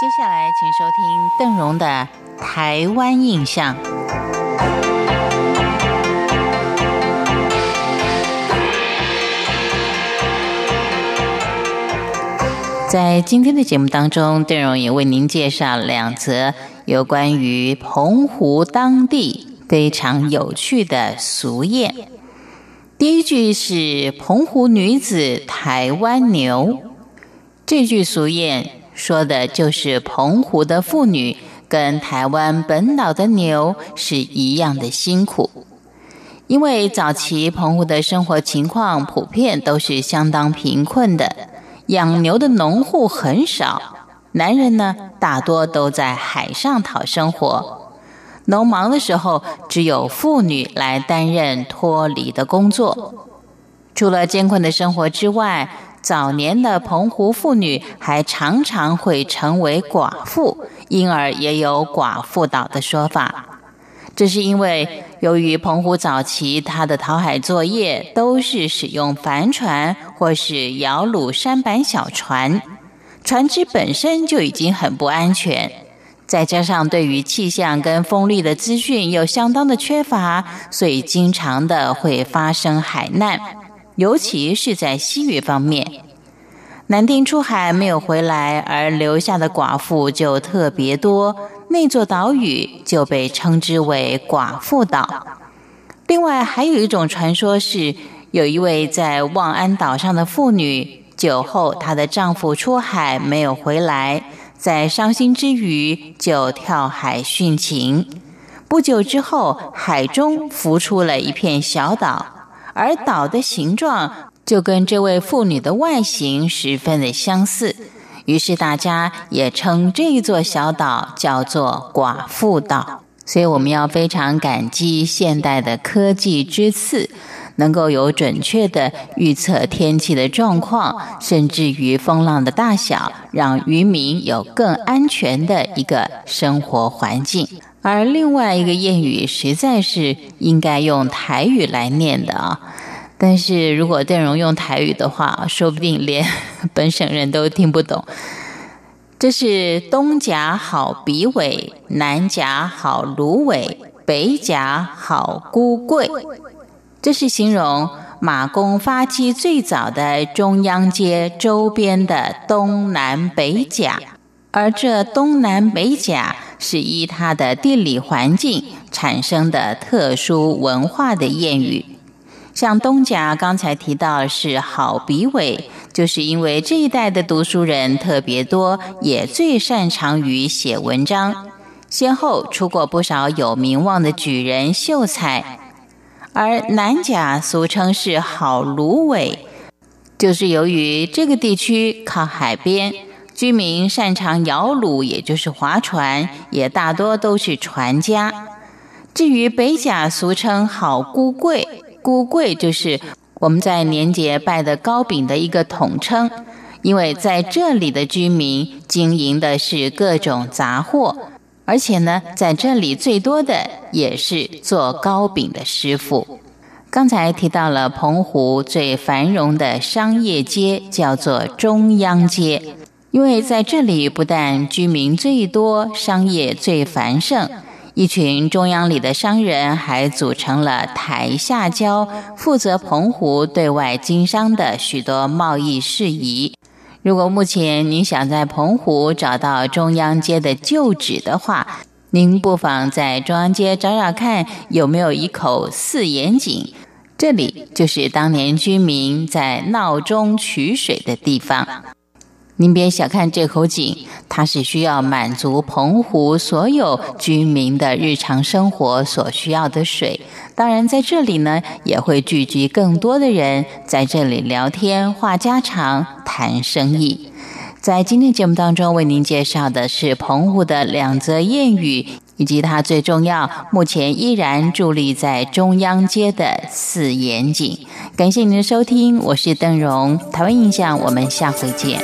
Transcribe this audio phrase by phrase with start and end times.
[0.00, 2.06] 接下来，请收听邓荣的
[2.40, 3.74] 《台湾印象》。
[12.88, 16.54] 在今天的节目当中，邓荣也为您介绍两则
[16.84, 21.92] 有关于澎湖当地非常有趣的俗谚。
[22.96, 26.78] 第一句是“澎湖女子台湾牛”，
[27.66, 28.77] 这句俗谚。
[28.98, 31.36] 说的就是澎湖的妇女
[31.68, 35.48] 跟台湾本岛的牛是一样的辛苦，
[36.48, 41.36] 因为早期澎湖的生活情况普遍都是相当贫困的，
[41.86, 43.80] 养牛的农户很少，
[44.32, 47.92] 男人呢大多都在海上讨生活，
[48.46, 53.14] 农忙的时候只有妇女来担任脱离的工作，
[53.94, 55.70] 除了艰困的生活之外。
[56.00, 63.44] 早年的澎湖妇女还常常会成为寡妇，因而也有“寡妇岛”的说法。
[64.16, 72.60] 这是因为，由于澎湖早期它的讨海作业都是使用帆船或是摇橹舢板小船，
[73.22, 75.70] 船只本身就已经很不安全，
[76.26, 83.38] 再加上对于气象跟风力的资讯又相当的缺乏，所以经常的会发生海难。
[83.98, 86.04] 尤其是在西域方面，
[86.86, 91.34] 男丁出海没有回来，而留下的寡妇就特别多。
[91.70, 95.26] 那座岛屿就被称之为寡妇岛。
[96.06, 97.96] 另外，还有一种传说是，
[98.30, 104.22] 有一位在望安岛上的妇女，酒后她的丈夫出海没有回来，
[104.56, 108.06] 在伤心之余就跳海殉情。
[108.68, 112.37] 不久之后，海中浮出了一片小岛。
[112.78, 117.74] 而岛的形状就跟这位妇女的外形十分的相似，
[118.26, 123.02] 于是大家也称这一座小岛叫做寡妇岛。
[123.26, 127.10] 所以我们要非常感激现代的科技之赐，
[127.56, 137.46] 能够有准确的预测天气的状况，甚至于风浪的大小，让渔民有更安全的一个生活环境。
[137.90, 142.60] 而另外一个谚语实在是应该用台语来念的啊，
[143.16, 146.22] 但是如果邓荣用台语的话，说不定连
[146.74, 148.04] 本省人都听不懂。
[149.18, 156.10] 这是东甲好比尾，南甲好芦苇，北甲好孤桂。
[157.00, 157.88] 这是形容
[158.20, 163.98] 马公发迹最早的中央街周边的东南北甲，
[164.50, 166.36] 而这东南北甲。
[166.58, 171.84] 是依它的地理环境产生的特殊文化的谚语，
[172.54, 181.46] 像东甲刚才提到是好笔尾，就是因为这一代的读书人特别多，也最擅长于写文章，
[181.88, 185.58] 先后出过不少有名望的举人秀才。
[186.32, 189.38] 而南甲俗称是好芦苇，
[190.18, 192.92] 就是由于这个地区靠海边。
[193.38, 198.48] 居民擅长摇橹，也就是划船，也大多都是船家。
[199.14, 201.68] 至于北甲，俗称好菇贵，
[202.02, 202.98] 菇贵就是
[203.34, 206.28] 我们在年节拜的糕饼的一个统称。
[206.82, 211.16] 因为在这里的居民经营的是各种杂货，
[211.64, 216.40] 而且呢，在这里最多的也是做糕饼的师傅。
[216.90, 222.74] 刚才提到了澎湖最繁荣的商业街，叫做中央街。
[223.10, 227.48] 因为在这里不但居民最多，商业最繁盛，
[227.94, 236.52] 一群中央里的商人还组成了台下交，负责澎湖对外经商的许多贸易事宜。
[237.02, 241.80] 如果目前您想在澎湖找到中央街的旧址的话，
[242.10, 246.74] 您不妨在中央街找找看有没有一口四眼井，
[247.16, 251.66] 这里就是当年居民在闹中取水的地方。
[252.60, 253.96] 您别小看这口井，
[254.28, 260.20] 它是需要满足澎湖所有居民的日常生活所需要的水。
[260.56, 267.28] 当然，在这里呢，也会聚集更多的人在这里聊天、话家常、谈生意。
[267.80, 272.06] 在今天节目当中，为您介绍的是澎湖的两则谚语，
[272.38, 277.78] 以及它最重要、目前依然伫立在中央街的四眼井。
[278.16, 282.02] 感谢您的收听，我是邓荣，台湾印象，我们下回见。